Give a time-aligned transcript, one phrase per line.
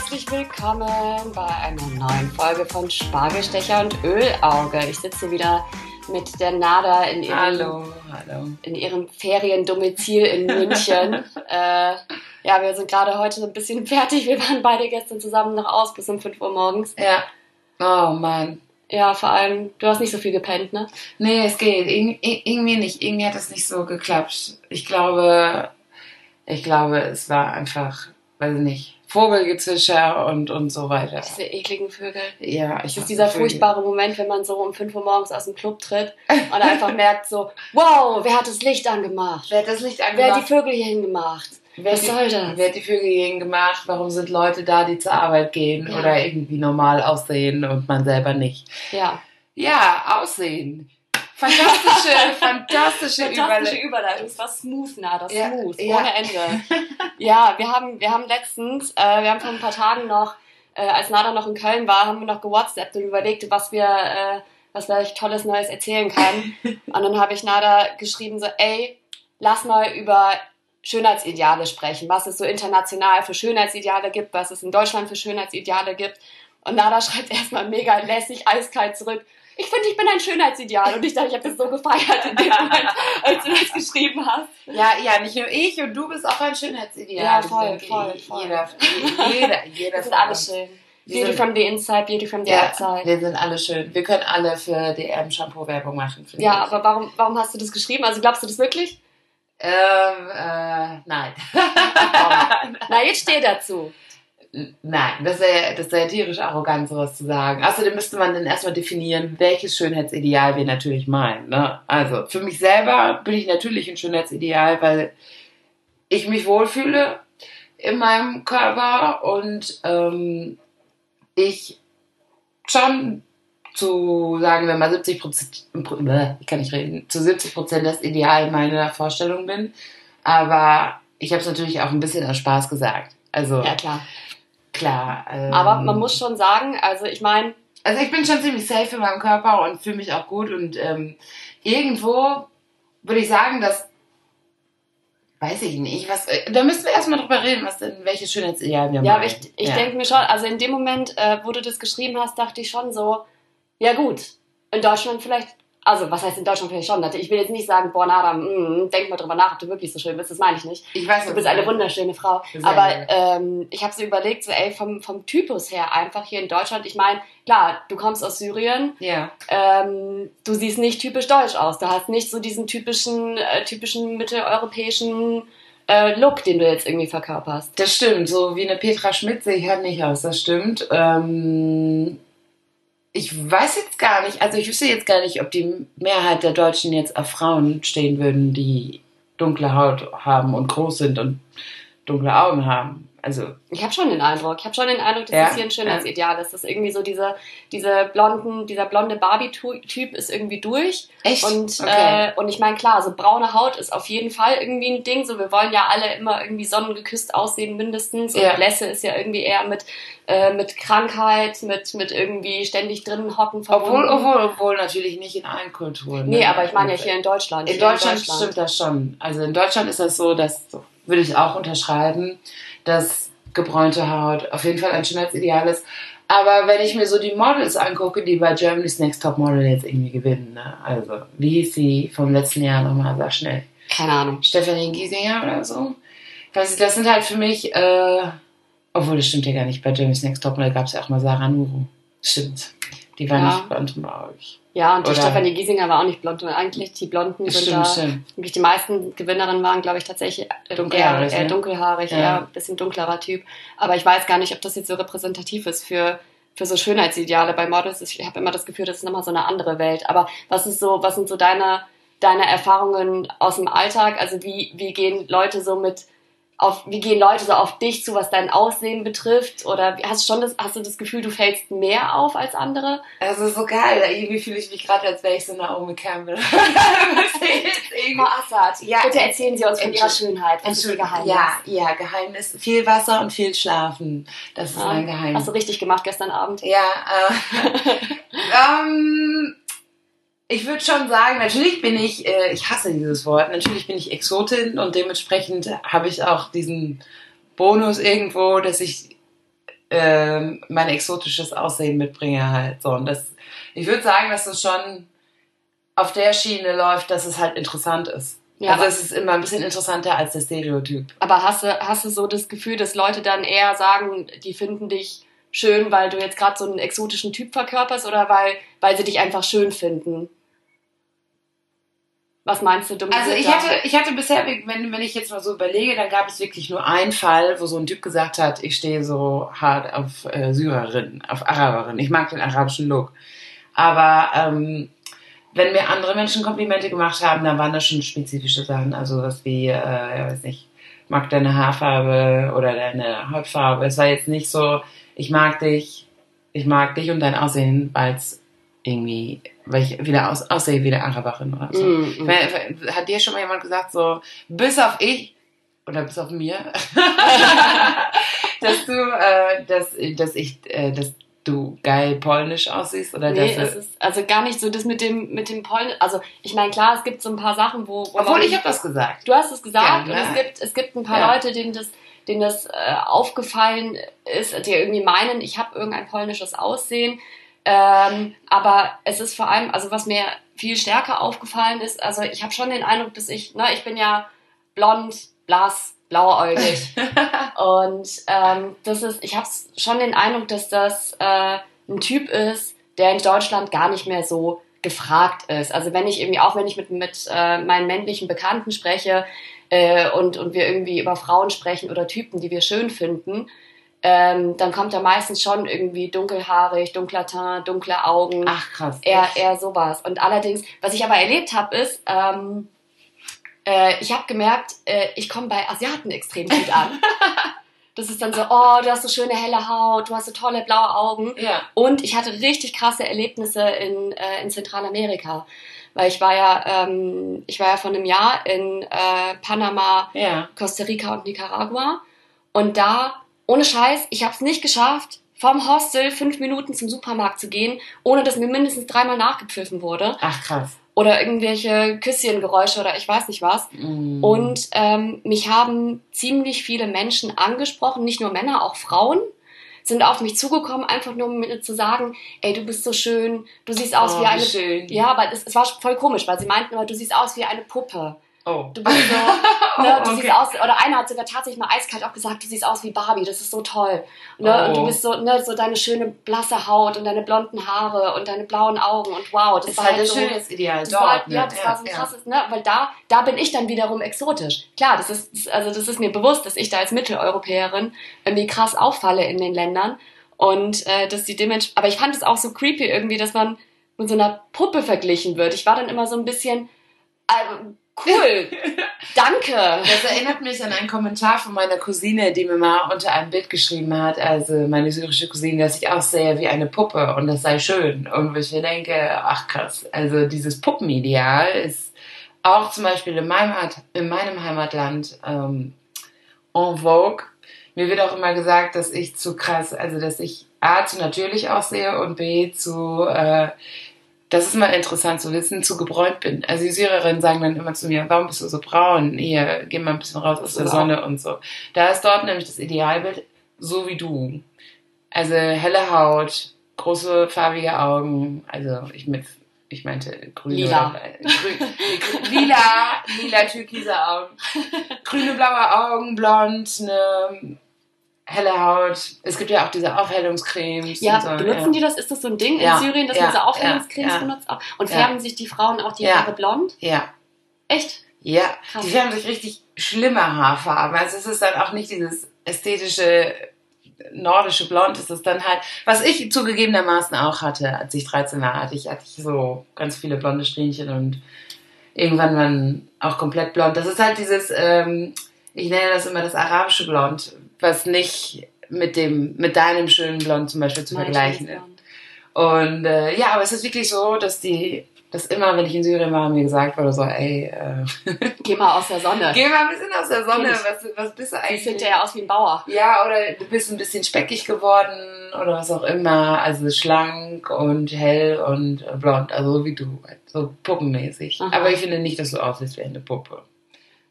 [0.00, 0.88] herzlich willkommen
[1.34, 4.80] bei einer neuen Folge von Spargelstecher und Ölauge.
[4.88, 5.66] Ich sitze wieder
[6.10, 8.48] mit der Nada in ihrem, Hallo, hallo.
[8.62, 11.12] in ihrem Feriendomizil in München.
[11.48, 11.94] äh,
[12.42, 14.26] ja, wir sind gerade heute so ein bisschen fertig.
[14.26, 16.94] Wir waren beide gestern zusammen noch aus bis um 5 Uhr morgens.
[16.98, 17.22] Ja.
[17.78, 18.60] Oh Mann.
[18.88, 20.88] Ja, vor allem, du hast nicht so viel gepennt, ne?
[21.18, 21.86] Nee, es geht.
[21.86, 23.02] Ir ir- irgendwie nicht.
[23.02, 24.54] Irgendwie hat es nicht so geklappt.
[24.70, 25.68] Ich glaube,
[26.46, 31.20] ich glaube, es war einfach, weiß ich nicht, Vogelgezwitscher und, und so weiter.
[31.20, 32.22] Diese ekligen Vögel.
[32.38, 33.48] Ja, ich Das ist dieser Vögel.
[33.48, 36.92] furchtbare Moment, wenn man so um 5 Uhr morgens aus dem Club tritt und einfach
[36.94, 39.46] merkt so, wow, wer hat das Licht angemacht?
[39.50, 40.40] Wer hat das Licht Wer hat angemacht?
[40.42, 41.50] die Vögel hier hingemacht?
[41.76, 42.56] Wer Was die, soll das?
[42.56, 43.82] Wer hat die Vögel hierhin gemacht?
[43.86, 45.98] Warum sind Leute da, die zur Arbeit gehen Ja.
[45.98, 48.66] oder irgendwie normal aussehen und man selber nicht?
[48.92, 49.20] Ja,
[49.54, 50.90] Ja, aussehen.
[51.48, 54.26] Fantastische, fantastische, fantastische Überleitung.
[54.26, 55.96] Das war smooth, na, das Ja, smooth, ja.
[55.96, 56.60] ohne Ende.
[57.18, 60.34] Ja, wir haben, wir haben letztens, äh, wir haben vor ein paar Tagen noch,
[60.74, 63.84] äh, als Nada noch in Köln war, haben wir noch gewhatsappt und überlegt, was wir,
[63.84, 64.40] äh,
[64.72, 66.56] was euch tolles Neues erzählen kann.
[66.86, 68.98] Und dann habe ich Nada geschrieben so, ey,
[69.38, 70.32] lass mal über
[70.82, 75.94] Schönheitsideale sprechen, was es so international für Schönheitsideale gibt, was es in Deutschland für Schönheitsideale
[75.94, 76.18] gibt.
[76.62, 79.24] Und Nada schreibt erstmal mega lässig, eiskalt zurück.
[79.56, 80.94] Ich finde, ich bin ein Schönheitsideal.
[80.94, 82.88] Und ich dachte, ich habe das so gefeiert in dem Moment,
[83.22, 84.48] als du das geschrieben hast.
[84.66, 87.24] Ja, ja, nicht nur ich und du bist auch ein Schönheitsideal.
[87.24, 88.42] Ja, voll, voll, voll.
[88.42, 88.68] Jeder,
[89.32, 89.96] jeder, jeder.
[89.98, 90.68] Das sind alle schön.
[91.06, 93.02] Wir Beauty sind- from the inside, beauty from the Ja, outside.
[93.04, 93.92] wir sind alle schön.
[93.92, 96.26] Wir können alle für DM Shampoo Werbung machen.
[96.38, 96.72] Ja, ich.
[96.72, 98.04] aber warum, warum hast du das geschrieben?
[98.04, 99.00] Also glaubst du das wirklich?
[99.58, 101.34] Ähm, äh, nein.
[102.88, 103.92] Na, jetzt steh dazu.
[104.52, 107.62] Nein, das wäre das wär tierisch arrogant, sowas zu sagen.
[107.64, 111.48] Außerdem müsste man dann erstmal definieren, welches Schönheitsideal wir natürlich meinen.
[111.48, 111.80] Ne?
[111.86, 115.12] Also, für mich selber bin ich natürlich ein Schönheitsideal, weil
[116.08, 117.20] ich mich wohlfühle
[117.78, 120.58] in meinem Körper und ähm,
[121.34, 121.78] ich
[122.66, 123.22] schon
[123.74, 125.66] zu, sagen wir mal, 70 Prozent,
[126.40, 129.72] ich kann nicht reden, zu 70 Prozent das Ideal meiner Vorstellung bin.
[130.24, 133.14] Aber ich habe es natürlich auch ein bisschen aus Spaß gesagt.
[133.32, 134.00] Also, Ja, klar.
[134.72, 135.26] Klar.
[135.30, 138.96] Ähm, Aber man muss schon sagen, also ich meine, Also, ich bin schon ziemlich safe
[138.96, 140.50] in meinem Körper und fühle mich auch gut.
[140.50, 141.16] Und ähm,
[141.62, 142.46] irgendwo
[143.02, 143.88] würde ich sagen, dass.
[145.40, 146.06] Weiß ich nicht.
[146.08, 149.24] Was, äh, da müssen wir erstmal drüber reden, was denn, welches Schönheitsideal wir ja, aber
[149.24, 149.74] ich, ich Ja.
[149.74, 152.70] denke mir schon, also in dem Moment, äh, wo du das geschrieben hast, dachte ich
[152.70, 153.24] schon so,
[153.78, 154.20] ja gut,
[154.70, 155.48] in Deutschland vielleicht,
[155.84, 157.02] also was heißt in Deutschland vielleicht schon?
[157.14, 159.92] Ich will jetzt nicht sagen, boah, Nada, mm, denk mal drüber nach, ob du wirklich
[159.92, 160.84] so schön bist, das meine ich nicht.
[160.92, 162.42] Ich weiß, Du bist eine wunderschöne Frau.
[162.52, 166.40] Sehr Aber ähm, ich habe so überlegt, so ey, vom, vom Typus her einfach hier
[166.42, 169.30] in Deutschland, ich meine, klar, du kommst aus Syrien, Ja.
[169.48, 171.78] ähm, du siehst nicht typisch deutsch aus.
[171.78, 175.42] Du hast nicht so diesen typischen, äh, typischen mitteleuropäischen
[175.88, 177.72] äh, Look, den du jetzt irgendwie verkörperst.
[177.78, 180.86] Das stimmt, so wie eine Petra Schmidt sehe ich halt nicht aus, das stimmt.
[180.90, 182.20] Ähm,
[183.12, 186.52] ich weiß jetzt gar nicht, also ich wüsste jetzt gar nicht, ob die Mehrheit der
[186.52, 189.00] Deutschen jetzt auf Frauen stehen würden, die
[189.36, 191.40] dunkle Haut haben und groß sind und
[192.06, 193.08] dunkle Augen haben.
[193.22, 195.64] Also, Ich habe schon den Eindruck, ich habe schon den Eindruck, dass Ja, das hier
[195.64, 196.52] ein Schönheitsideal ist.
[196.52, 197.34] Dass irgendwie so diese,
[197.72, 201.08] diese blonden, dieser blonde Barbie-Typ ist irgendwie durch.
[201.22, 201.44] echt?
[201.44, 202.28] Und, okay.
[202.28, 205.24] äh, und ich meine, klar, so braune Haut ist auf jeden Fall irgendwie ein Ding.
[205.24, 208.34] So, wir wollen ja alle immer irgendwie sonnengeküsst aussehen, mindestens.
[208.34, 208.54] Und Ja.
[208.54, 209.84] Blässe ist ja irgendwie eher mit,
[210.26, 214.08] äh, mit Krankheit, mit, mit irgendwie ständig drinnen hocken obwohl, verbunden.
[214.08, 216.28] obwohl, obwohl natürlich nicht in allen Kulturen.
[216.28, 216.48] Nee, ne?
[216.48, 217.68] aber ich meine ja hier in Deutschland.
[217.68, 219.16] In hier Deutschland, stimmt das schon.
[219.18, 220.68] Also in Deutschland ist das so, dass,
[221.06, 222.38] würde ich auch unterschreiben,
[222.84, 225.84] dass gebräunte Haut auf jeden Fall ein Schönheitsideal ist.
[226.28, 229.84] Aber wenn ich mir so die Models angucke, die bei Germany's Next Top Model jetzt
[229.84, 230.76] irgendwie gewinnen, ne?
[230.84, 234.40] also wie hieß sie vom letzten Jahr nochmal, sag schnell, Keine Ahnung.
[234.40, 235.96] Stephanie Giesinger oder so?
[236.54, 238.20] Weiß ich, das sind halt für mich, äh,
[238.92, 241.08] obwohl das stimmt ja gar nicht, bei Germany's Next Top Model gab es ja auch
[241.08, 241.82] mal Sarah Nuru.
[242.22, 242.74] Stimmt.
[243.20, 243.44] Die war Ja.
[243.54, 244.58] nicht blond und blauig.
[244.72, 246.42] Ja, und die Oder- Stefanie Giesinger war auch nicht blond.
[246.42, 247.84] Und eigentlich die Blonden sind Stimmt, da.
[247.84, 248.54] stimmt.
[248.56, 251.50] Die meisten Gewinnerinnen waren, glaube ich, tatsächlich äh, Dunkelhaarig, eher, eher ne?
[251.50, 252.16] dunkelhaarig, Ja.
[252.18, 253.42] eher ein bisschen dunklerer Typ.
[253.76, 256.18] Aber ich weiß gar nicht, ob das jetzt so repräsentativ ist für,
[256.56, 258.00] für so Schönheitsideale bei Models.
[258.00, 260.08] Ich habe immer das Gefühl, das ist nochmal so eine andere Welt.
[260.08, 261.82] Aber was ist so, was sind so deine,
[262.20, 264.18] deine Erfahrungen aus dem Alltag?
[264.20, 266.06] Also wie, wie gehen Leute so mit
[266.60, 269.64] auf, wie gehen Leute so auf dich zu, was dein Aussehen betrifft?
[269.64, 273.02] Oder hast du schon das, hast du das Gefühl, du fällst mehr auf als andere?
[273.18, 274.02] Also so geil.
[274.10, 276.36] Irgendwie fühle ich mich gerade, als wäre ich so Naomi Campbell.
[278.16, 280.10] Frau Assad, Ja, bitte erzählen Sie uns von Ihrer.
[280.10, 280.60] Schönheit.
[280.64, 280.96] Was ist Ihr.
[280.96, 281.26] Geheimnis?
[281.34, 282.56] Ja, ja, Geheimnis.
[282.58, 284.26] Viel Wasser und viel Schlafen.
[284.54, 284.84] Das ist Ja.
[284.86, 285.36] mein Geheimnis.
[285.40, 286.60] Hast du richtig gemacht gestern Abend?
[286.62, 287.68] Ja, äh,
[288.80, 289.56] ähm,
[290.50, 294.10] ich würde schon sagen, natürlich bin ich, äh, ich hasse dieses Wort, natürlich bin ich
[294.10, 297.02] Exotin und dementsprechend habe ich auch diesen
[297.54, 299.16] Bonus irgendwo, dass ich
[299.90, 302.90] ähm, mein exotisches Aussehen mitbringe halt so.
[302.90, 303.32] Und das,
[303.74, 305.06] ich würde sagen, dass es schon
[305.94, 308.40] auf der Schiene läuft, dass es halt interessant ist.
[308.58, 311.06] Ja, also es ist immer ein bisschen interessanter als der Stereotyp.
[311.20, 314.88] Aber hast du, hast du so das Gefühl, dass Leute dann eher sagen, die finden
[314.88, 319.04] dich schön, weil du jetzt gerade so einen exotischen Typ verkörperst oder weil, weil sie
[319.04, 320.28] dich einfach schön finden?
[322.44, 323.10] Was meinst du, dumm?
[323.12, 326.28] Also ich hatte, ich hatte bisher, wenn, wenn ich jetzt mal so überlege, dann gab
[326.28, 329.92] es wirklich nur einen Fall, wo so ein Typ gesagt hat, ich stehe so hart
[329.92, 331.98] auf äh, Syrerinnen, auf Araberinnen.
[331.98, 333.12] Ich mag den arabischen Look.
[333.74, 334.88] Aber ähm,
[335.52, 338.94] wenn mir andere Menschen Komplimente gemacht haben, dann waren das schon spezifische Sachen.
[338.94, 340.66] Also was wie, äh, ja, weiß nicht,
[341.04, 343.84] ich mag deine Haarfarbe oder deine Hautfarbe.
[343.86, 344.80] Es war jetzt nicht so,
[345.14, 346.06] ich mag dich,
[346.52, 348.40] ich mag dich und dein Aussehen, weil es
[348.82, 349.42] irgendwie,
[349.72, 351.84] weil ich wieder aus, aussehe wie eine Araberin oder so.
[351.84, 352.26] Mm, mm.
[352.26, 355.34] Weil- Hat dir schon mal jemand gesagt, so, bis auf ich,
[355.86, 356.58] oder bis auf mir,
[358.60, 361.12] dass du, äh, dass, dass ich, äh, dass
[361.44, 363.14] du geil polnisch aussiehst?
[363.14, 365.94] Oder Nee, dass, es ist also gar nicht so das mit dem mit dem Polnisch.
[365.98, 368.64] Also ich meine klar, es gibt so ein paar Sachen, wo, wo obwohl ich habe
[368.64, 369.26] das gesagt.
[369.26, 371.34] Du hast es gesagt Ja, und es gibt, es gibt ein paar Ja.
[371.34, 371.90] Leute, denen das,
[372.28, 372.70] denen das äh,
[373.06, 373.96] aufgefallen
[374.38, 377.18] ist, die irgendwie meinen, ich habe irgendein polnisches Aussehen.
[377.64, 380.24] Ähm, aber es ist vor allem, also was mir
[380.56, 383.96] viel stärker aufgefallen ist, also ich habe schon den Eindruck, dass ich, ne, ich bin
[383.96, 384.28] ja
[384.74, 385.14] blond,
[385.46, 386.94] blass, blauäugig.
[387.56, 389.46] und ähm, das ist, ich habe
[389.76, 391.58] schon den Eindruck, dass das äh,
[391.88, 395.74] ein Typ ist, der in Deutschland gar nicht mehr so gefragt ist.
[395.74, 399.26] Also wenn ich irgendwie, auch wenn ich mit, mit äh, meinen männlichen Bekannten spreche
[399.68, 403.48] äh, und, und wir irgendwie über Frauen sprechen oder Typen, die wir schön finden,
[404.02, 408.98] ähm, dann kommt da meistens schon irgendwie dunkelhaarig, dunkler Teint, dunkle Augen, Ach krass.
[409.02, 409.36] eher, echt?
[409.36, 410.00] eher sowas.
[410.02, 412.68] Und allerdings, was ich aber erlebt habe, ist, ähm,
[413.66, 416.98] äh, ich habe gemerkt, äh, ich komme bei Asiaten extrem gut an.
[417.96, 420.62] Das ist dann so, oh, du hast so schöne helle Haut, du hast so tolle
[420.64, 421.34] blaue Augen.
[421.36, 421.60] Ja.
[421.74, 425.44] Und ich hatte richtig krasse Erlebnisse in, äh, in Zentralamerika.
[425.94, 430.48] Weil ich war ja, ähm, ich war ja vor einem Jahr in äh, Panama, Ja.
[430.56, 432.00] Costa Rica und Nicaragua.
[432.52, 433.20] Und da,
[433.50, 437.80] ohne Scheiß, ich habe es nicht geschafft, vom Hostel fünf Minuten zum Supermarkt zu gehen,
[438.04, 440.16] ohne dass mir mindestens dreimal nachgepfiffen wurde.
[440.20, 440.76] Ach krass.
[440.94, 443.66] Oder irgendwelche Küsschengeräusche oder ich weiß nicht was.
[443.72, 444.22] Mm.
[444.22, 449.18] Und ähm, mich haben ziemlich viele Menschen angesprochen, nicht nur Männer, auch Frauen
[449.82, 453.46] sind auf mich zugekommen, einfach nur um mir zu sagen, ey, du bist so schön,
[453.64, 454.42] du siehst aus oh, wie eine...
[454.42, 454.88] schön.
[454.88, 457.62] Ja, aber es, es war voll komisch, weil sie meinten du siehst aus wie eine
[457.62, 458.16] Puppe.
[458.46, 458.70] Oh.
[458.72, 459.16] Du bist so,
[459.82, 460.20] ne, du Okay.
[460.22, 462.90] siehst aus, oder einer hat sogar tatsächlich mal eiskalt auch gesagt, du siehst aus wie
[462.90, 464.02] Barbie, das ist so toll.
[464.38, 464.68] Ne, Oh.
[464.68, 468.26] Und du bist so, ne, so deine schöne blasse Haut und deine blonden Haare und
[468.28, 471.02] deine blauen Augen und wow, das ist war halt halt das so, Schönheitsideal das dort.
[471.02, 471.34] war, ne?
[471.34, 474.64] ja, das war so ein krasses, ne, weil da, da bin ich dann wiederum exotisch.
[474.76, 477.92] Klar, das ist, also das ist mir bewusst, dass ich da als Mitteleuropäerin
[478.24, 479.98] irgendwie krass auffalle in den Ländern
[480.38, 483.58] und äh, dass die dementsprechend, aber ich fand es auch so creepy irgendwie, dass man
[483.98, 485.52] mit so einer Puppe verglichen wird.
[485.52, 486.70] Ich war dann immer so ein bisschen,
[487.28, 487.34] äh,
[488.06, 488.48] cool,
[489.14, 489.52] danke.
[489.52, 493.50] Das erinnert mich an einen Kommentar von meiner Cousine, die mir mal unter einem Bild
[493.50, 497.58] geschrieben hat, also meine syrische Cousine, dass ich aussehe wie eine Puppe und das sei
[497.58, 498.06] schön.
[498.06, 501.94] Und wo ich mir denke, ach krass, also dieses Puppenideal ist
[502.42, 503.54] auch zum Beispiel in meinem,
[503.92, 505.74] in meinem Heimatland ähm,
[506.54, 507.24] en vogue.
[507.74, 511.48] Mir wird auch immer gesagt, dass ich zu krass, also dass ich A, zu natürlich
[511.48, 513.48] aussehe und B, zu, äh,
[514.30, 516.44] das ist mal interessant zu wissen, zu gebräunt bin.
[516.44, 519.18] Also die Syrerinnen sagen dann immer zu mir, warum bist du so braun?
[519.18, 521.38] Hier, geh mal ein bisschen raus aus der ist Sonne und so.
[521.74, 523.24] Da ist dort nämlich das Idealbild,
[523.58, 524.40] so wie du.
[525.10, 529.24] Also helle Haut, große farbige Augen, also ich mit,
[529.68, 530.54] ich meinte grüne.
[530.54, 530.94] Lila.
[531.02, 534.36] Äh, grün, lila, lila türkise Augen.
[535.04, 537.58] Grüne, blaue Augen, blond, eine
[538.30, 538.96] helle Haut.
[539.24, 541.00] Es gibt ja auch diese Aufhellungscremes.
[541.00, 541.98] Ja, so, benutzen die das?
[541.98, 544.24] Ist das so ein Ding Ja, in Syrien, dass ja, man so Aufhellungscremes ja, ja.
[544.24, 544.48] benutzt?
[544.78, 544.96] Und Ja.
[544.96, 546.14] färben sich die Frauen auch die Ja.
[546.20, 546.74] Haare blond?
[546.78, 547.04] Ja,
[547.66, 548.04] Echt?
[548.20, 548.42] ja.
[548.70, 548.84] Krass.
[548.84, 550.96] Die färben sich richtig schlimme Haarfarben.
[550.96, 553.34] Also es ist dann auch nicht dieses ästhetische
[554.12, 554.96] nordische Blond.
[554.96, 558.88] Es ist dann halt, was ich zugegebenermaßen auch hatte, als ich 13 war, hatte ich,
[558.88, 561.20] hatte ich so ganz viele blonde Strähnchen und
[561.94, 563.76] irgendwann dann auch komplett blond.
[563.76, 565.14] Das ist halt dieses, ähm,
[565.54, 570.50] ich nenne das immer das arabische Blond, was nicht mit dem, mit deinem schönen Blond
[570.50, 571.60] zum Beispiel zu Mein vergleichen ist.
[572.32, 575.82] Und äh, ja, aber es ist wirklich so, dass die, dass immer, wenn ich in
[575.82, 577.84] Syrien war, mir gesagt wurde, so, ey, äh,
[578.44, 579.32] Geh mal aus der Sonne.
[579.34, 581.64] geh mal ein bisschen aus der Sonne, was, was bist du Ich eigentlich?
[581.64, 582.64] sieht ja aus wie ein Bauer.
[582.68, 586.40] Ja, oder du bist ein bisschen speckig geworden oder was auch immer.
[586.40, 591.40] Also schlank und hell und blond, also so wie du, so puppenmäßig.
[591.40, 591.56] Aha.
[591.56, 593.42] Aber ich finde nicht, dass du aussiehst wie eine Puppe.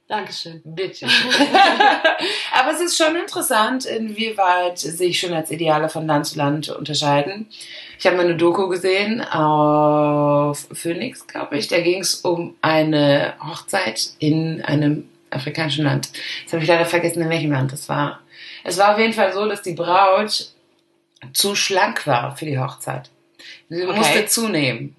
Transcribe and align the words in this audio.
Dankeschön. 0.10 0.60
Bitte. 0.66 1.06
Aber 2.60 2.72
es 2.72 2.82
ist 2.82 2.98
schon 2.98 3.16
interessant, 3.16 3.86
inwieweit 3.86 4.80
sich 4.80 5.20
Schönheitsideale 5.20 5.88
von 5.88 6.08
Land 6.08 6.25
zu 6.25 6.38
Land 6.38 6.68
unterscheiden. 6.70 7.48
Ich 8.00 8.08
habe 8.08 8.18
mal 8.18 8.25
eine 8.25 8.36
Doku 8.36 8.68
gesehen 8.70 9.22
auf 9.22 10.68
Phoenix, 10.74 11.28
glaube 11.28 11.60
ich. 11.60 11.68
Da 11.68 11.80
ging 11.80 12.01
es 12.01 12.16
um 12.16 12.56
eine 12.62 13.36
Hochzeit 13.39 14.10
in 14.18 14.63
einem 14.66 15.08
afrikanischen 15.30 15.86
Land. 15.86 16.10
Jetzt 16.42 16.54
habe 16.54 16.63
ich 16.63 16.68
leider 16.70 16.86
vergessen, 16.86 17.22
in 17.22 17.30
welchem 17.30 17.51
Land 17.51 17.72
das 17.72 17.88
war. 17.88 18.20
Es 18.63 18.80
war 18.80 18.94
auf 18.94 19.00
jeden 19.00 19.13
Fall 19.13 19.32
so, 19.32 19.48
dass 19.48 19.62
die 19.62 19.74
Braut 19.74 20.50
zu 21.34 21.54
schlank 21.54 22.08
war 22.08 22.36
für 22.36 22.46
die 22.46 22.58
Hochzeit. 22.58 23.12
Sie 23.70 23.84
Okay. 23.86 23.96
musste 23.96 24.25
zunehmen. 24.25 24.96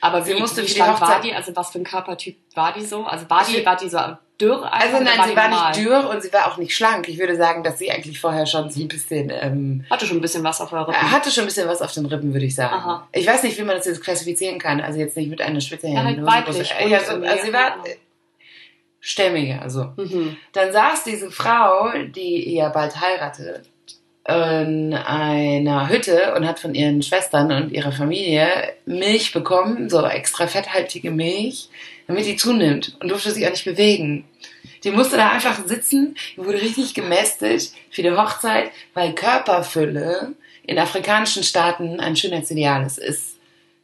Aber 0.00 0.22
Sie 0.22 0.34
wie, 0.34 0.40
musste 0.40 0.62
wie 0.62 0.66
für 0.66 0.66
die 0.66 0.74
schlank 0.80 1.00
war 1.00 1.08
Hochzeit- 1.10 1.24
die? 1.24 1.32
Also 1.34 1.54
was 1.54 1.70
für 1.70 1.78
ein 1.78 1.84
Körpertyp 1.84 2.36
war 2.54 2.72
die 2.72 2.84
so? 2.84 3.04
Also 3.04 3.30
war 3.30 3.44
die, 3.44 3.64
war 3.64 3.76
die 3.76 3.88
so 3.88 3.98
dürr? 4.40 4.72
Also 4.72 5.02
nein, 5.02 5.28
sie 5.28 5.36
war 5.36 5.48
normal? 5.48 5.70
nicht 5.70 5.84
dürr 5.84 6.08
und 6.10 6.22
sie 6.22 6.32
war 6.32 6.46
auch 6.50 6.56
nicht 6.56 6.74
schlank. 6.74 7.08
Ich 7.08 7.18
würde 7.18 7.36
sagen, 7.36 7.62
dass 7.62 7.78
sie 7.78 7.90
eigentlich 7.90 8.20
vorher 8.20 8.46
schon 8.46 8.70
so 8.70 8.80
ein 8.80 8.88
bisschen 8.88 9.30
ähm, 9.30 9.84
Hatte 9.90 10.06
schon 10.06 10.18
ein 10.18 10.20
bisschen 10.20 10.44
was 10.44 10.60
auf 10.60 10.72
eurer 10.72 10.92
Er 10.92 11.10
hatte 11.10 11.30
schon 11.30 11.44
ein 11.44 11.46
bisschen 11.46 11.68
was 11.68 11.82
auf 11.82 11.92
den 11.92 12.06
Rippen, 12.06 12.32
würde 12.32 12.46
ich 12.46 12.54
sagen. 12.54 12.74
Aha. 12.74 13.08
Ich 13.12 13.26
weiß 13.26 13.42
nicht, 13.42 13.58
wie 13.58 13.62
man 13.62 13.76
das 13.76 13.86
jetzt 13.86 14.02
klassifizieren 14.02 14.58
kann. 14.58 14.80
Also 14.80 14.98
jetzt 14.98 15.16
nicht 15.16 15.30
mit 15.30 15.40
einer 15.40 15.60
Spitze 15.60 15.88
Ja, 15.88 16.04
halt 16.04 16.24
weiblich 16.24 16.56
und 16.56 16.90
Ja, 16.90 17.00
so, 17.00 17.12
also 17.14 17.44
sie 17.44 17.52
war 17.52 17.84
äh, 17.86 17.96
stämmiger. 19.00 19.62
Also. 19.62 19.92
Mhm. 19.96 20.36
Dann 20.52 20.72
saß 20.72 21.04
diese 21.04 21.30
Frau, 21.30 21.90
die 22.14 22.54
ja 22.54 22.68
bald 22.68 23.00
heiratet, 23.00 23.68
in 24.28 24.92
einer 24.92 25.88
Hütte 25.88 26.34
und 26.36 26.46
hat 26.46 26.60
von 26.60 26.74
ihren 26.74 27.02
Schwestern 27.02 27.50
und 27.50 27.72
ihrer 27.72 27.92
Familie 27.92 28.74
Milch 28.84 29.32
bekommen, 29.32 29.88
so 29.88 30.04
extra 30.04 30.46
fetthaltige 30.46 31.10
Milch, 31.10 31.70
damit 32.08 32.26
die 32.26 32.36
zunimmt 32.36 32.96
und 33.00 33.10
durfte 33.10 33.30
sich 33.30 33.46
auch 33.46 33.50
nicht 33.50 33.64
bewegen. 33.64 34.24
Die 34.82 34.90
musste 34.90 35.16
da 35.16 35.30
einfach 35.30 35.64
sitzen, 35.66 36.16
die 36.36 36.44
wurde 36.44 36.60
richtig 36.60 36.94
gemästet 36.94 37.70
für 37.90 38.02
die 38.02 38.10
Hochzeit, 38.10 38.70
weil 38.94 39.12
Körperfülle 39.12 40.34
in 40.64 40.78
afrikanischen 40.78 41.44
Staaten 41.44 42.00
ein 42.00 42.16
Schönheitsideal 42.16 42.84
ist. 42.84 42.98
Es 42.98 43.36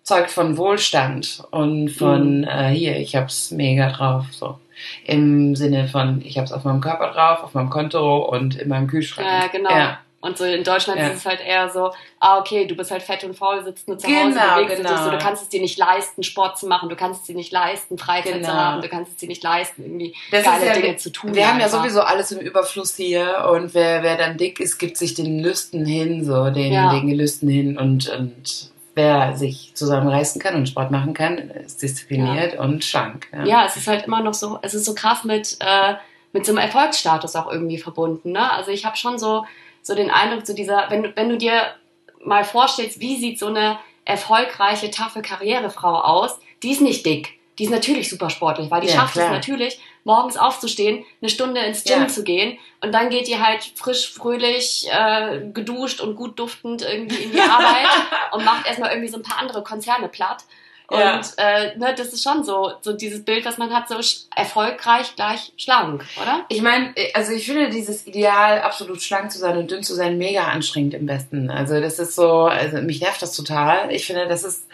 zeugt 0.02 0.30
von 0.30 0.56
Wohlstand 0.56 1.42
und 1.50 1.90
von 1.90 2.44
äh, 2.44 2.70
hier, 2.70 2.96
ich 2.96 3.16
hab's 3.16 3.50
mega 3.50 3.90
drauf, 3.90 4.26
so. 4.32 4.58
Im 5.04 5.54
Sinne 5.54 5.88
von, 5.88 6.20
ich 6.24 6.36
hab's 6.36 6.52
auf 6.52 6.64
meinem 6.64 6.80
Körper 6.80 7.12
drauf, 7.12 7.44
auf 7.44 7.54
meinem 7.54 7.70
Konto 7.70 8.18
und 8.18 8.56
in 8.56 8.68
meinem 8.68 8.86
Kühlschrank. 8.86 9.26
Ja, 9.26 9.46
genau. 9.46 9.70
Ja. 9.70 9.98
Und 10.24 10.38
so 10.38 10.44
in 10.44 10.64
Deutschland 10.64 10.98
Ja. 10.98 11.08
ist 11.08 11.18
es 11.18 11.26
halt 11.26 11.40
eher 11.40 11.68
so, 11.68 11.92
ah, 12.18 12.38
okay, 12.38 12.66
du 12.66 12.74
bist 12.74 12.90
halt 12.90 13.02
fett 13.02 13.22
und 13.24 13.36
faul, 13.36 13.62
sitzt 13.62 13.86
nur 13.86 13.98
zu 13.98 14.06
Hause, 14.06 14.14
Genau, 14.30 14.54
bewegst 14.54 14.70
dich 14.70 14.76
genau. 14.78 14.90
nicht 14.92 15.04
so, 15.04 15.10
du 15.10 15.18
kannst 15.18 15.42
es 15.42 15.48
dir 15.50 15.60
nicht 15.60 15.78
leisten, 15.78 16.22
Sport 16.22 16.58
zu 16.58 16.66
machen, 16.66 16.88
du 16.88 16.96
kannst 16.96 17.20
es 17.20 17.26
dir 17.26 17.34
nicht 17.36 17.52
leisten, 17.52 17.98
Freizeit 17.98 18.32
Genau. 18.34 18.46
zu 18.48 18.52
haben, 18.54 18.82
du 18.82 18.88
kannst 18.88 19.12
es 19.12 19.16
dir 19.18 19.28
nicht 19.28 19.42
leisten, 19.42 19.82
irgendwie 19.82 20.14
Das 20.30 20.44
geile 20.44 20.56
ist 20.62 20.66
ja, 20.68 20.72
Dinge 20.74 20.86
wir, 20.86 20.96
zu 20.96 21.10
tun. 21.12 21.34
Wir 21.34 21.46
haben 21.48 21.58
ja 21.60 21.66
einfach. 21.66 21.78
sowieso 21.82 22.00
alles 22.00 22.32
im 22.32 22.40
Überfluss 22.40 22.96
hier 22.96 23.46
und 23.52 23.74
wer, 23.74 24.02
wer 24.02 24.16
dann 24.16 24.36
dick 24.38 24.58
ist, 24.60 24.78
gibt 24.78 24.96
sich 24.96 25.14
den 25.14 25.40
Lüsten 25.42 25.84
hin, 25.84 26.24
so 26.24 26.50
den, 26.50 26.72
Ja. 26.72 26.90
den 26.92 27.06
Gelüsten 27.08 27.48
hin 27.48 27.76
und, 27.78 28.08
und 28.08 28.70
wer 28.94 29.36
sich 29.36 29.72
zusammenreißen 29.74 30.40
kann 30.40 30.54
und 30.54 30.68
Sport 30.68 30.90
machen 30.90 31.14
kann, 31.14 31.36
ist 31.50 31.82
diszipliniert 31.82 32.58
und 32.58 32.84
schlank. 32.84 33.26
Ja. 33.32 33.44
Ja, 33.44 33.64
es 33.66 33.76
ist 33.76 33.88
halt 33.88 34.06
immer 34.06 34.22
noch 34.22 34.34
so, 34.34 34.58
es 34.62 34.72
ist 34.72 34.84
so 34.84 34.94
krass 34.94 35.24
mit, 35.24 35.56
äh, 35.60 35.94
mit 36.32 36.46
so 36.46 36.52
einem 36.52 36.58
Erfolgsstatus 36.58 37.36
auch 37.36 37.50
irgendwie 37.50 37.78
verbunden. 37.78 38.32
Ne? 38.32 38.52
Also 38.52 38.70
ich 38.70 38.84
habe 38.84 38.96
schon 38.96 39.18
so, 39.18 39.44
so 39.84 39.94
den 39.94 40.10
Eindruck, 40.10 40.44
so 40.46 40.54
dieser, 40.54 40.86
wenn, 40.90 41.02
du- 41.04 41.12
wenn 41.14 41.28
du 41.28 41.36
dir 41.38 41.74
mal 42.24 42.42
vorstellst, 42.44 42.98
wie 43.00 43.16
sieht 43.18 43.38
so 43.38 43.46
eine 43.46 43.78
erfolgreiche, 44.06 44.90
taffe 44.90 45.22
Karrierefrau 45.22 45.94
aus, 46.00 46.38
die 46.62 46.72
ist 46.72 46.80
nicht 46.80 47.04
dick. 47.06 47.38
Die 47.58 47.64
ist 47.64 47.70
natürlich 47.70 48.10
super 48.10 48.30
sportlich, 48.30 48.68
weil 48.70 48.80
die 48.80 48.88
Ja, 48.88 48.94
schafft 48.94 49.12
klar. 49.12 49.26
es 49.26 49.30
natürlich, 49.30 49.78
morgens 50.02 50.36
aufzustehen, 50.36 51.04
eine 51.22 51.28
Stunde 51.30 51.60
ins 51.60 51.84
Gym 51.84 52.00
Ja. 52.02 52.08
zu 52.08 52.24
gehen 52.24 52.58
und 52.82 52.92
dann 52.92 53.10
geht 53.10 53.28
die 53.28 53.38
halt 53.38 53.62
frisch, 53.76 54.12
fröhlich, 54.12 54.86
äh, 54.90 55.40
geduscht 55.52 56.00
und 56.00 56.16
gut 56.16 56.38
duftend 56.38 56.82
irgendwie 56.82 57.22
in 57.22 57.30
die 57.32 57.40
Arbeit 57.56 57.86
und 58.32 58.44
macht 58.44 58.66
erstmal 58.66 58.90
irgendwie 58.90 59.08
so 59.10 59.18
ein 59.18 59.22
paar 59.22 59.38
andere 59.38 59.62
Konzerne 59.62 60.08
platt. 60.08 60.44
Und 60.94 61.00
Ja. 61.00 61.20
äh, 61.36 61.76
ne, 61.76 61.94
das 61.96 62.12
ist 62.12 62.22
schon 62.22 62.44
so, 62.44 62.72
so 62.80 62.92
dieses 62.92 63.24
Bild, 63.24 63.44
was 63.44 63.58
man 63.58 63.72
hat, 63.72 63.88
so 63.88 63.96
erfolgreich 64.34 65.14
gleich 65.16 65.52
schlank, 65.56 66.04
oder? 66.20 66.44
Ich 66.48 66.62
meine, 66.62 66.94
also 67.14 67.32
ich 67.32 67.46
finde 67.46 67.68
dieses 67.70 68.06
Ideal, 68.06 68.60
absolut 68.62 69.02
schlank 69.02 69.30
zu 69.30 69.38
sein 69.38 69.56
und 69.58 69.70
dünn 69.70 69.82
zu 69.82 69.94
sein, 69.94 70.18
mega 70.18 70.44
anstrengend 70.44 70.94
im 70.94 71.06
besten. 71.06 71.50
Also 71.50 71.80
das 71.80 71.98
ist 71.98 72.14
so, 72.14 72.44
also 72.44 72.78
mich 72.78 73.00
nervt 73.00 73.20
das 73.22 73.34
total. 73.34 73.92
Ich 73.92 74.06
finde, 74.06 74.26
das 74.28 74.44
ist 74.44 74.66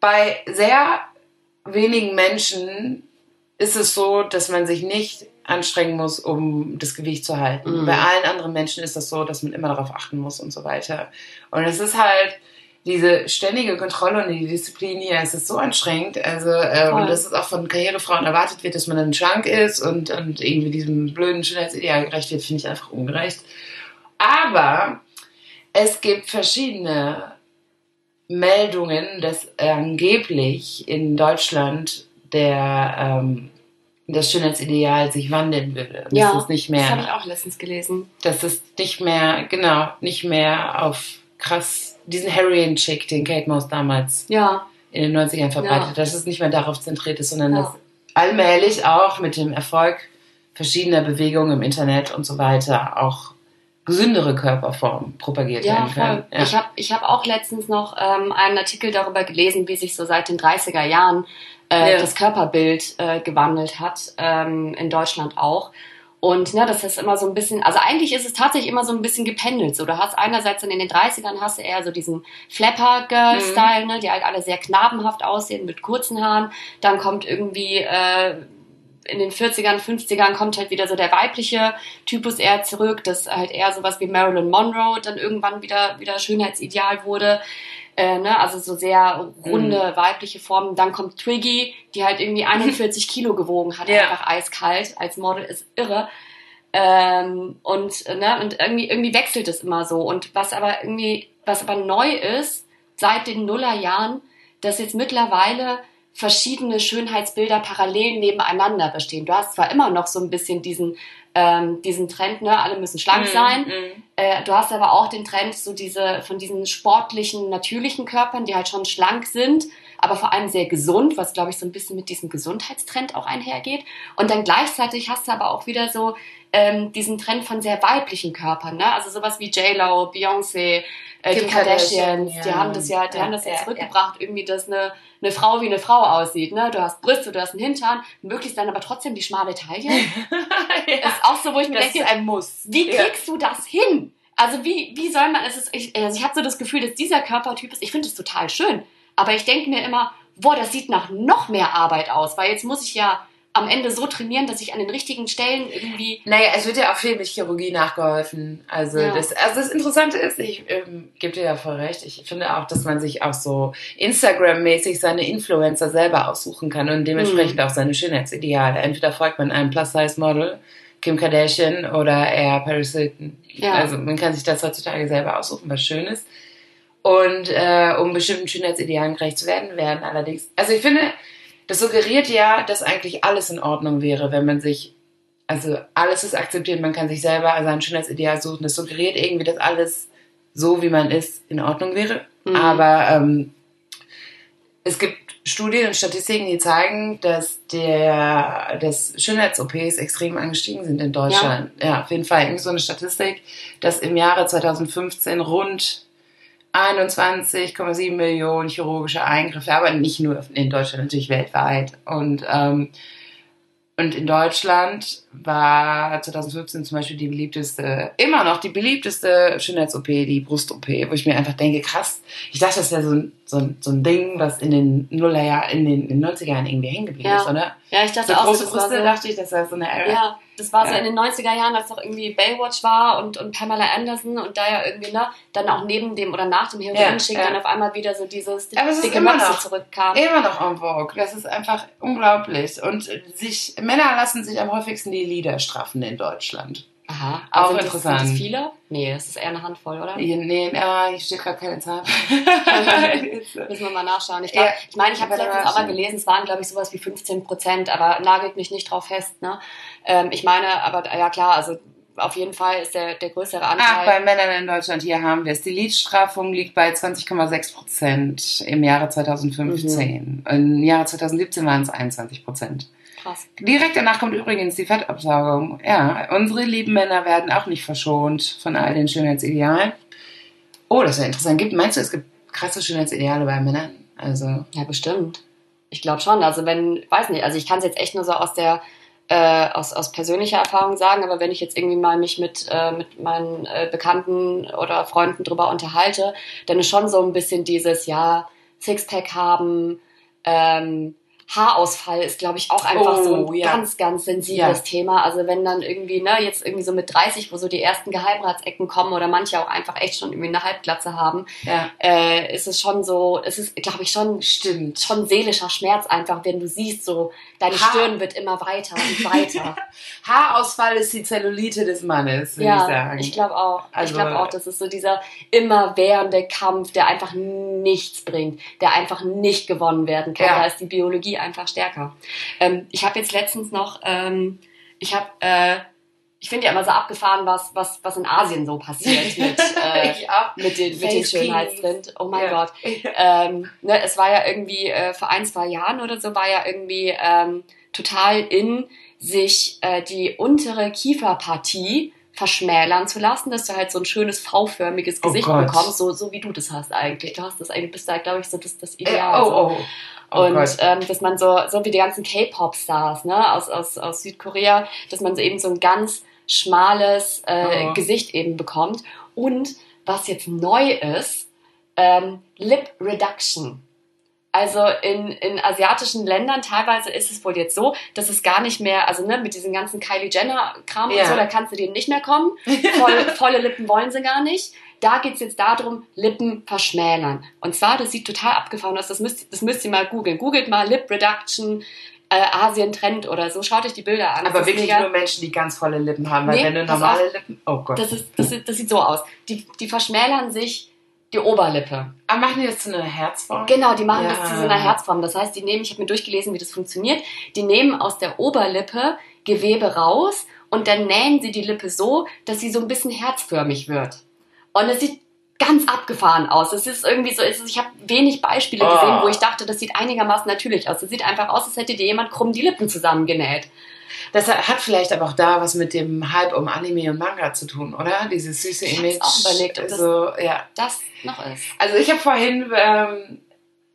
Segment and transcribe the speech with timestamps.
[0.00, 1.00] bei sehr
[1.64, 3.02] wenigen Menschen
[3.58, 7.82] ist es so, dass man sich nicht anstrengen muss, um das Gewicht zu halten.
[7.82, 7.86] Mhm.
[7.86, 10.64] Bei allen anderen Menschen ist das so, dass man immer darauf achten muss und so
[10.64, 11.10] weiter.
[11.50, 12.34] Und es ist halt
[12.84, 16.18] diese ständige Kontrolle und die Disziplin hier, es ist so anstrengend.
[16.24, 17.02] Also, äh, Voll.
[17.02, 20.40] und dass es auch von Karrierefrauen erwartet wird, dass man dann schlank ist und, und
[20.40, 23.40] irgendwie diesem blöden Schönheitsideal gerecht wird, finde ich einfach ungerecht.
[24.18, 25.00] Aber
[25.72, 27.32] es gibt verschiedene
[28.28, 33.50] Meldungen, dass angeblich in Deutschland der ähm,
[34.08, 36.04] das Schönheitsideal sich wandeln würde.
[36.10, 38.10] Und Ja, das ist nicht Das habe ich mehr, auch letztens gelesen.
[38.22, 44.26] das ist nicht mehr, genau, nicht mehr auf krass diesen Heroin-Chick, den Kate Moss damals
[44.28, 45.94] Ja, in den 90ern verbreitet, Ja.
[45.94, 47.62] dass es nicht mehr darauf zentriert ist, sondern Ja.
[47.62, 47.72] dass
[48.14, 49.96] allmählich auch mit dem Erfolg
[50.54, 53.32] verschiedener Bewegungen im Internet und so weiter auch
[53.84, 56.04] gesündere Körperformen propagiert ja, werden voll.
[56.04, 56.24] können.
[56.30, 56.42] Ja.
[56.42, 60.04] Ich habe ich hab auch letztens noch ähm, einen Artikel darüber gelesen, wie sich so
[60.04, 61.24] seit den 30er Jahren
[61.70, 61.98] äh, Ja.
[61.98, 65.72] das Körperbild äh, gewandelt hat, ähm, in Deutschland auch.
[66.24, 68.92] Und ne, das ist immer so ein bisschen, also eigentlich ist es tatsächlich immer so
[68.92, 69.74] ein bisschen gependelt.
[69.74, 73.98] So, du hast einerseits dann in den 30ern hast du eher so diesen Flapper-Girl-Style, ne,
[73.98, 76.52] die halt alle sehr knabenhaft aussehen mit kurzen Haaren.
[76.80, 78.36] Dann kommt irgendwie äh,
[79.04, 81.74] in den 40ern, 50ern kommt halt wieder so der weibliche
[82.06, 87.04] Typus eher zurück, dass halt eher sowas wie Marilyn Monroe dann irgendwann wieder, wieder Schönheitsideal
[87.04, 87.40] wurde.
[87.96, 88.38] Äh, ne?
[88.40, 90.74] Also so sehr runde weibliche Formen.
[90.76, 94.02] Dann kommt Twiggy, die halt irgendwie 41 Kilo gewogen hat, Ja.
[94.02, 94.94] einfach eiskalt.
[94.98, 96.08] Als Model ist irre.
[96.72, 100.00] Ähm, und, ne, und irgendwie, irgendwie wechselt es immer so.
[100.00, 104.22] Und was aber irgendwie, was aber neu ist, seit den Nullerjahren,
[104.62, 105.80] dass jetzt mittlerweile
[106.14, 109.26] verschiedene Schönheitsbilder parallel nebeneinander bestehen.
[109.26, 110.96] Du hast zwar immer noch so ein bisschen diesen,
[111.34, 113.62] ähm, diesen Trend, ne, alle müssen schlank sein.
[113.62, 114.02] Mhm.
[114.16, 118.54] Äh, du hast aber auch den Trend, so diese, von diesen sportlichen, natürlichen Körpern, die
[118.54, 119.66] halt schon schlank sind,
[120.02, 123.24] aber vor allem sehr gesund, was glaube ich so ein bisschen mit diesem Gesundheitstrend auch
[123.26, 123.84] einhergeht.
[124.16, 126.16] Und dann gleichzeitig hast du aber auch wieder so
[126.52, 128.92] ähm, diesen Trend von sehr weiblichen Körpern, ne?
[128.92, 130.82] Also sowas wie J-Lo, Beyoncé,
[131.22, 132.54] äh, Kim die Kardashians, Kardashian, die ja.
[132.56, 134.92] haben das ja, die Ja, haben das ja, ja, zurückgebracht, irgendwie, dass eine,
[135.22, 136.70] eine Frau wie eine Frau aussieht, ne?
[136.72, 139.88] Du hast Brüste, du hast einen Hintern, möglichst dann aber trotzdem die schmale Taille.
[140.86, 140.94] ja.
[140.94, 142.62] Ist auch so, wo ich mir Das denke, ist ein Muss.
[142.64, 143.04] wie Ja.
[143.04, 144.12] kriegst du das hin?
[144.34, 146.94] Also wie, wie soll man, es ist, ich, also ich habe so das Gefühl, dass
[146.94, 148.82] dieser Körpertyp ist, ich finde es total schön,
[149.22, 152.64] aber ich denke mir immer, boah, das sieht nach noch mehr Arbeit aus, weil jetzt
[152.64, 153.20] muss ich ja
[153.54, 156.22] am Ende so trainieren, dass ich an den richtigen Stellen irgendwie.
[156.24, 158.64] Naja, es wird ja auch viel mit Chirurgie nachgeholfen.
[158.66, 159.12] Also, Ja.
[159.14, 162.66] das, also das Interessante ist, ich ähm, gebe dir ja voll recht, ich finde auch,
[162.66, 167.60] dass man sich auch so Instagram-mäßig seine Influencer selber aussuchen kann und dementsprechend Mhm.
[167.60, 168.78] auch seine Schönheitsideale.
[168.78, 170.58] Entweder folgt man einem Plus-Size-Model,
[171.02, 173.36] Kim Kardashian oder eher Paris Hilton.
[173.48, 173.74] Ja.
[173.74, 176.26] Also man kann sich das heutzutage selber aussuchen, was schön ist.
[177.02, 180.48] Und äh, um bestimmten Schönheitsidealen gerecht zu werden, werden allerdings.
[180.54, 181.00] Also ich finde,
[181.66, 184.94] das suggeriert ja, dass eigentlich alles in Ordnung wäre, wenn man sich,
[185.48, 188.62] also alles ist akzeptiert, man kann sich selber sein Schönheitsideal suchen.
[188.62, 190.08] Das suggeriert irgendwie, dass alles
[190.54, 192.22] so, wie man ist, in Ordnung wäre.
[192.44, 192.56] Mhm.
[192.56, 193.54] Aber ähm,
[194.84, 201.12] es gibt Studien und Statistiken, die zeigen, dass der das Schönheits-OPs extrem angestiegen sind in
[201.12, 201.72] Deutschland.
[201.82, 202.42] Ja, auf jeden Fall.
[202.42, 203.42] Irgendwie so eine Statistik,
[203.80, 206.01] dass im Jahre 2015 rund
[206.72, 211.92] 21,7 Millionen chirurgische Eingriffe, aber nicht nur in Deutschland, natürlich weltweit.
[212.06, 212.88] Und, ähm,
[213.98, 220.40] und in Deutschland war 2015 zum Beispiel die beliebteste, immer noch die beliebteste Schönheits-OP, die
[220.40, 223.76] Brust-OP, wo ich mir einfach denke, krass, ich dachte, das wäre so ein, so, ein,
[223.80, 227.06] so ein Ding, was in den Nullerjahren, in den, in den 90er Jahren irgendwie hängen
[227.06, 227.36] geblieben Ja.
[227.42, 227.76] ist, oder?
[227.90, 229.74] Ja, ich dachte So auch, große das war Brüste, so, dachte ich, das wäre so
[229.76, 230.10] eine Era.
[230.10, 230.98] Ja, das war so Ja.
[230.98, 234.62] in den 90er Jahren, als noch irgendwie Baywatch war und, und Pamela Anderson und da
[234.70, 237.48] ja irgendwie, ne, dann auch neben dem oder nach dem Heroin-Schick Ja, ja.
[237.50, 240.16] dann auf einmal wieder so dieses dicke noch- zurückkam.
[240.16, 241.12] Immer noch en vogue.
[241.14, 242.82] Das ist einfach unglaublich.
[242.82, 243.02] Und
[243.34, 246.86] sich, Männer lassen sich am häufigsten die Lieder straffen in Deutschland.
[247.08, 248.20] Aha, Auch sind das, interessant.
[248.20, 248.70] Sind das viele?
[248.88, 250.16] Nee, das ist eher eine Handvoll, oder?
[250.16, 252.02] Nee, ah, hier steht gerade keine Zahl.
[253.68, 254.44] Müssen wir mal nachschauen.
[254.44, 254.72] Ich, glaub, Ja.
[254.88, 256.98] ich meine, ich habe Aber letztens auch mal gelesen, es waren, glaube ich, sowas wie
[256.98, 259.42] 15 Prozent, aber nagelt mich nicht drauf fest.
[259.42, 259.58] Ne?
[260.06, 261.76] Ähm, ich meine, aber ja klar, also
[262.16, 264.06] auf jeden Fall ist der, der größere Ach, Anteil.
[264.06, 265.62] bei Männern in Deutschland, hier haben wir es.
[265.62, 270.44] Die Liedstraffung liegt bei 20,6 Prozent im Jahre 2015.
[270.48, 272.88] Im Jahre 2017 waren es 21 Prozent.
[273.22, 273.46] Krass.
[273.60, 275.80] Direkt danach kommt übrigens die Fettabsaugung.
[275.84, 279.92] Ja, unsere lieben Männer werden auch nicht verschont von all den Schönheitsidealen.
[280.88, 281.58] Oh, das ist ja interessant.
[281.58, 283.90] Gibt, meinst du, es gibt krasse Schönheitsideale bei Männern?
[284.16, 285.42] Also, Ja, bestimmt.
[285.90, 286.42] Ich glaube schon.
[286.42, 288.80] Also wenn, weiß nicht, also ich kann es jetzt echt nur so aus der
[289.28, 292.92] äh, aus, aus persönlicher Erfahrung sagen, aber wenn ich jetzt irgendwie mal mich mit, äh,
[292.92, 296.34] mit meinen äh, Bekannten oder Freunden drüber unterhalte,
[296.66, 298.48] dann ist schon so ein bisschen dieses, ja,
[298.80, 300.00] Sixpack haben,
[300.44, 301.14] ähm,
[301.48, 303.72] Haarausfall ist, glaube ich, auch einfach so ein Oh, ja.
[303.72, 304.84] ganz, ganz sensibles Ja.
[304.84, 305.22] Thema.
[305.24, 308.88] Also wenn dann irgendwie, ne, jetzt irgendwie so mit 30, wo so die ersten Geheimratsecken
[308.88, 312.80] kommen oder manche auch einfach echt schon irgendwie eine Halbglatze haben, ja, äh, ist es
[312.80, 314.98] schon so, es ist, glaube ich, schon stimmt.
[315.00, 317.90] schon seelischer Schmerz einfach, wenn du siehst, so deine Ha.
[317.90, 319.76] Stirn wird immer weiter und weiter.
[320.26, 323.18] Haarausfall ist die Zellulite des Mannes, würde ich ja, sagen.
[323.18, 323.82] ich glaube auch.
[323.92, 328.92] Also- ich glaube auch, das ist so dieser immerwährende Kampf, der einfach nichts bringt, der
[328.94, 330.46] einfach nicht gewonnen werden kann.
[330.46, 332.16] Da ist die Biologie einfach stärker.
[332.60, 334.58] Ähm, ich habe jetzt letztens noch, ähm,
[334.98, 335.76] ich habe, äh,
[336.38, 340.28] ich finde ja immer so abgefahren, was, was, was in Asien so passiert mit, äh,
[340.28, 340.56] auch.
[340.56, 341.24] mit den, mit den.
[341.24, 342.14] Schönheitstrend.
[342.18, 342.50] Oh mein Ja.
[342.50, 342.72] Gott.
[343.16, 346.66] ähm, ne, es war ja irgendwie äh, vor ein, zwei Jahren oder so, war ja
[346.66, 353.90] irgendwie ähm, total in, sich äh, die untere Kieferpartie verschmälern zu lassen, dass du halt
[353.92, 355.66] so ein schönes V-förmiges Oh Gesicht Gott.
[355.66, 357.34] bekommst, so, so wie du das hast eigentlich.
[357.34, 359.44] Du hast das eigentlich, bist da, glaube ich, so das, das Äh, Ideal.
[359.44, 359.50] so.
[359.54, 359.76] oh, oh.
[360.34, 360.76] Oh und Gott.
[360.78, 365.20] ähm, dass man so, so wie die ganzen K-Pop-Stars ne, aus, aus, aus Südkorea, dass
[365.20, 367.92] man so eben so ein ganz schmales äh, Oh.
[367.92, 369.02] Gesicht eben bekommt.
[369.34, 369.68] Und
[370.06, 371.48] was jetzt neu ist,
[371.96, 373.82] ähm, Lip Reduction.
[374.54, 378.80] Also in, in asiatischen Ländern teilweise ist es wohl jetzt so, dass es gar nicht
[378.80, 381.22] mehr, also ne, mit diesem ganzen Kylie Jenner-Kram Ja.
[381.22, 382.52] und so, da kannst du denen nicht mehr kommen.
[383.00, 384.74] Voll, volle Lippen wollen sie gar nicht.
[385.00, 387.44] Da geht's jetzt darum, Lippen verschmälern.
[387.60, 390.36] Und zwar, das sieht total abgefahren aus, das müsst, das müsst ihr mal googeln.
[390.38, 391.82] Googelt mal Lip Reduction,
[392.28, 394.46] äh, Asien-Trend oder so, schaut euch die Bilder an.
[394.46, 396.46] Aber wirklich mega- nur Menschen, die ganz volle Lippen haben.
[396.46, 397.60] Weil Nee, wenn du normale Lippen.
[397.66, 397.98] Oh Gott.
[397.98, 399.20] das, ist, das, ist, das sieht so aus.
[399.48, 400.91] Die, die verschmälern sich
[401.32, 402.12] die Oberlippe.
[402.26, 403.66] Aber machen die das zu einer Herzform?
[403.66, 404.30] Genau, die machen Ja.
[404.34, 405.22] das zu so einer Herzform.
[405.22, 407.22] Das heißt, die nehmen, ich habe mir durchgelesen, wie das funktioniert,
[407.56, 412.60] die nehmen aus der Oberlippe Gewebe raus und dann nähen sie die Lippe so, dass
[412.60, 414.18] sie so ein bisschen herzförmig wird.
[414.72, 415.20] Und es sieht
[415.58, 416.72] ganz abgefahren aus.
[416.72, 418.94] Es ist irgendwie so, ist, ich habe wenig Beispiele Oh.
[418.94, 421.02] gesehen, wo ich dachte, das sieht einigermaßen natürlich aus.
[421.02, 423.68] Es sieht einfach aus, als hätte dir jemand krumm die Lippen zusammengenäht.
[424.32, 427.66] Das hat vielleicht aber auch da was mit dem Hype um Anime und Manga zu
[427.66, 428.28] tun, oder?
[428.30, 429.18] Dieses süße Ich Image.
[429.20, 430.66] auch überlegt, ob das- so, ja.
[430.74, 431.64] Das noch ist.
[431.78, 433.40] Also ich habe vorhin ähm,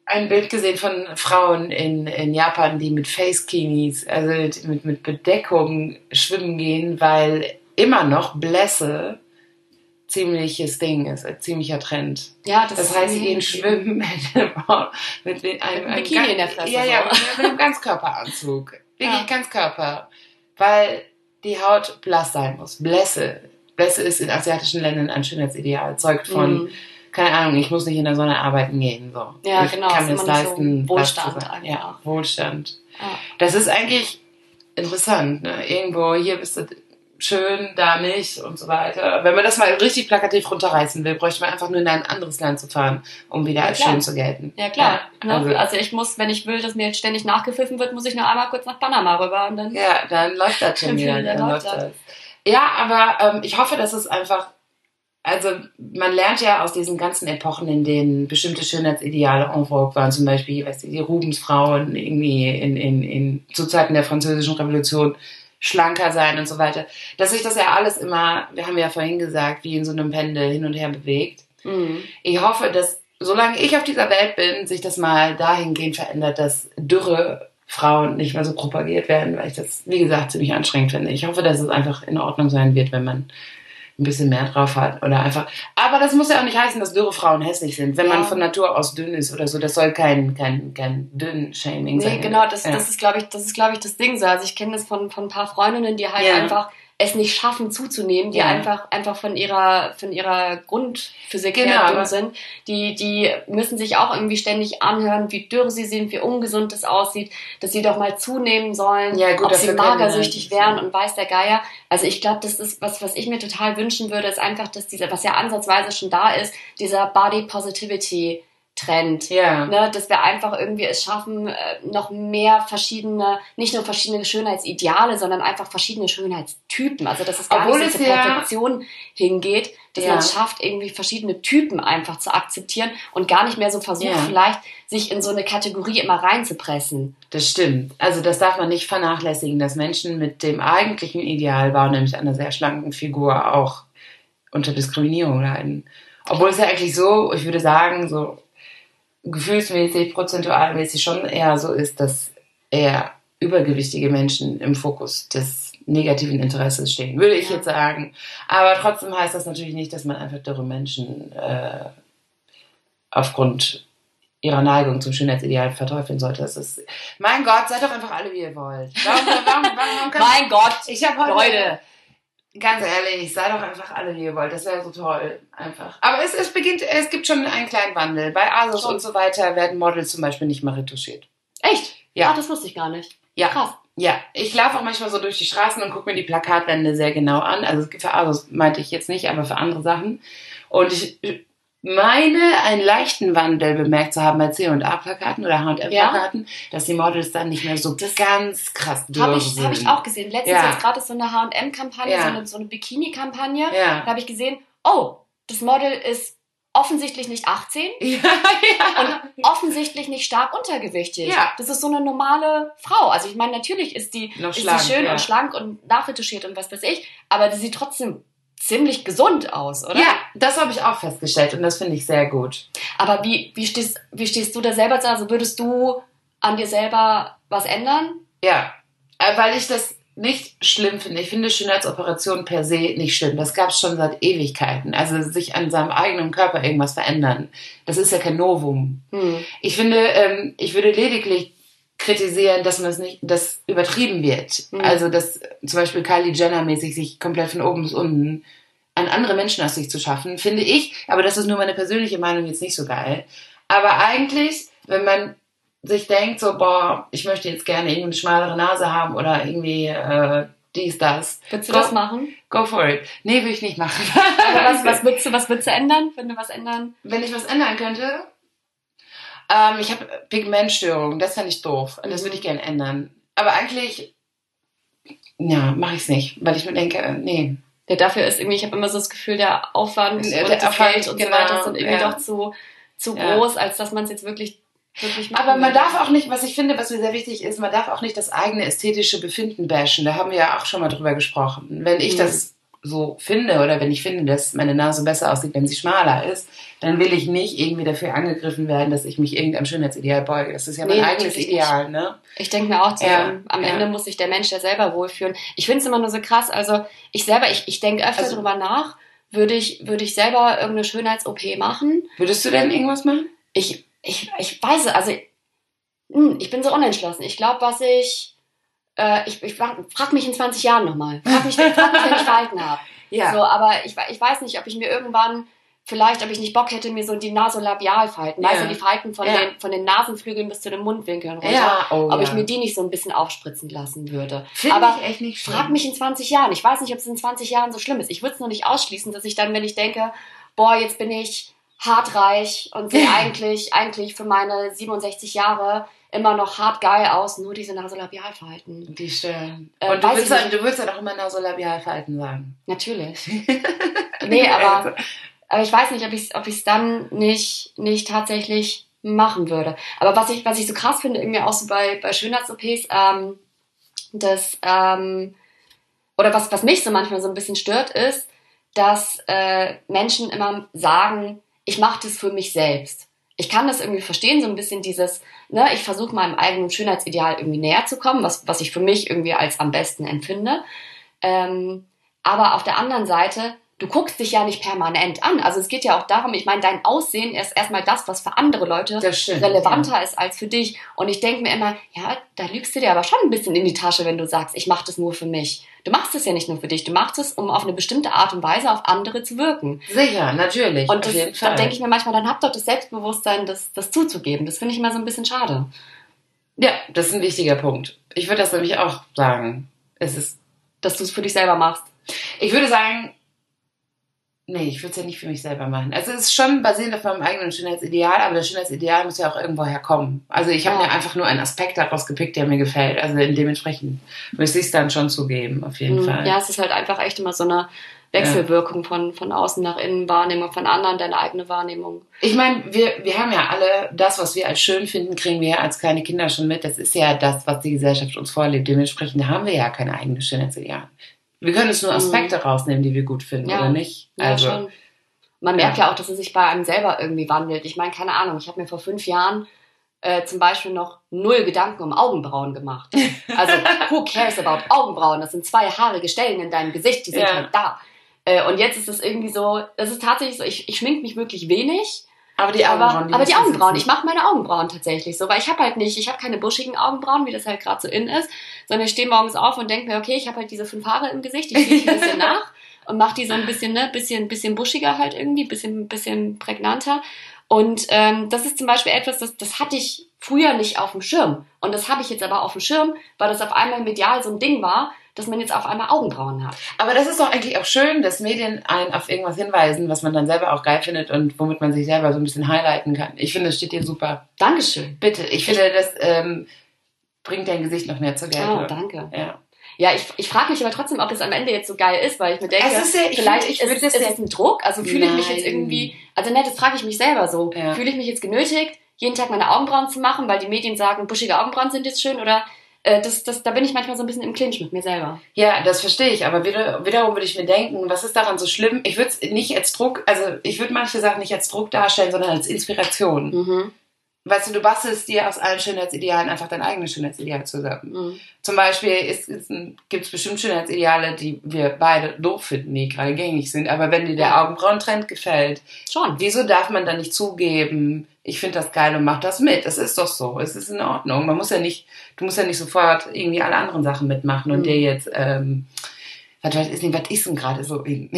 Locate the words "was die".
437.45-437.71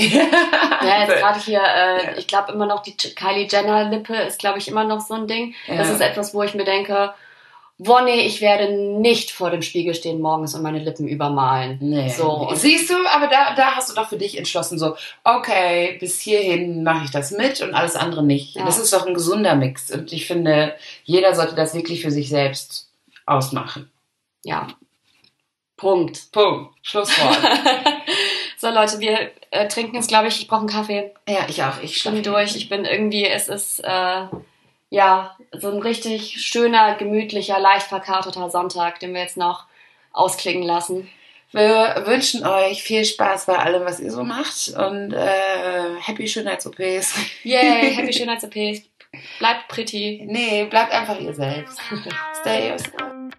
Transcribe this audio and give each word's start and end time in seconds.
Ja, 0.82 1.02
jetzt 1.06 1.20
gerade 1.20 1.40
hier, 1.40 1.60
äh, 1.62 2.04
Ja. 2.06 2.18
ich 2.18 2.28
glaube 2.28 2.54
immer 2.54 2.66
noch, 2.66 2.82
die 2.82 2.96
Kylie 2.96 3.48
Jenner 3.50 3.90
Lippe 3.90 4.16
ist, 4.16 4.40
glaube 4.40 4.60
ich, 4.60 4.68
immer 4.70 4.86
noch 4.86 5.02
so 5.02 5.14
ein 5.16 5.28
Ding. 5.28 5.54
Das 5.68 5.88
Ja. 5.90 5.94
ist 5.96 6.02
etwas, 6.02 6.34
wo 6.34 6.42
ich 6.44 6.54
mir 6.56 6.64
denke, 6.64 7.14
boah, 7.78 8.02
nee, 8.02 8.22
ich 8.22 8.40
werde 8.42 8.72
nicht 9.00 9.32
vor 9.32 9.50
dem 9.52 9.62
Spiegel 9.62 9.94
stehen 9.94 10.22
morgens 10.22 10.54
und 10.56 10.62
meine 10.64 10.80
Lippen 10.80 11.08
übermalen. 11.08 11.78
Nee. 11.82 12.10
So, 12.10 12.50
Siehst 12.54 12.90
du, 12.90 12.96
aber 13.14 13.28
da, 13.28 13.54
da 13.56 13.76
hast 13.76 13.90
du 13.90 13.94
doch 13.96 14.08
für 14.10 14.18
dich 14.18 14.38
entschlossen, 14.38 14.80
so, 14.80 14.96
okay, 15.24 15.98
bis 16.00 16.20
hierhin 16.22 16.84
mache 16.84 17.06
ich 17.06 17.12
das 17.12 17.32
mit 17.32 17.62
und 17.62 17.74
alles 17.74 17.96
andere 17.96 18.24
nicht. 18.24 18.56
Ja. 18.56 18.66
Das 18.66 18.78
ist 18.80 18.92
doch 18.94 19.06
ein 19.06 19.14
gesunder 19.14 19.56
Mix. 19.56 19.92
Und 19.92 20.12
ich 20.14 20.28
finde, 20.28 20.76
jeder 21.04 21.36
sollte 21.36 21.56
das 21.56 21.74
wirklich 21.74 22.02
für 22.02 22.12
sich 22.12 22.30
selbst 22.30 22.90
ausmachen. 23.26 23.92
Ja. 24.44 24.68
Punkt. 25.78 26.32
Punkt. 26.34 26.76
Schlusswort. 26.82 27.38
So 28.62 28.70
Leute, 28.70 29.00
wir 29.00 29.32
äh, 29.52 29.70
trinken 29.70 29.96
jetzt, 29.96 30.10
glaube 30.10 30.28
ich, 30.28 30.42
ich 30.42 30.50
brauche 30.50 30.60
einen 30.60 30.70
Kaffee. 30.70 31.14
ja, 31.30 31.46
ich 31.48 31.64
auch. 31.64 31.82
Ich 31.82 31.96
schlafe 31.96 32.16
bin 32.16 32.26
durch. 32.26 32.58
Ich 32.58 32.68
bin 32.68 32.84
irgendwie, 32.84 33.26
es 33.26 33.48
ist 33.48 33.80
äh, 33.80 34.26
ja 34.90 35.38
so 35.54 35.72
ein 35.72 35.82
richtig 35.82 36.42
schöner, 36.42 36.96
gemütlicher, 36.96 37.58
leicht 37.58 37.88
verkarteter 37.88 38.50
Sonntag, 38.50 39.00
den 39.00 39.14
wir 39.14 39.22
jetzt 39.22 39.38
noch 39.38 39.64
ausklingen 40.12 40.64
lassen. 40.64 41.08
Wir 41.54 42.04
wünschen 42.06 42.46
euch 42.46 42.84
viel 42.84 43.06
Spaß 43.06 43.46
bei 43.46 43.58
allem, 43.58 43.86
was 43.86 44.02
ihr 44.02 44.12
so 44.12 44.26
macht 44.26 44.68
und 44.78 45.14
äh, 45.14 45.96
happy 46.02 46.28
Schönheits-OPs. 46.28 47.16
Yay, 47.44 47.92
happy 47.96 48.12
Schönheits-OPs. 48.12 48.82
Bleibt 49.40 49.70
pretty. 49.70 50.22
Nee, 50.26 50.66
bleibt 50.66 50.92
einfach 50.92 51.18
ihr 51.18 51.34
selbst. 51.34 51.80
Stay 52.42 52.72
yourself. 52.72 53.32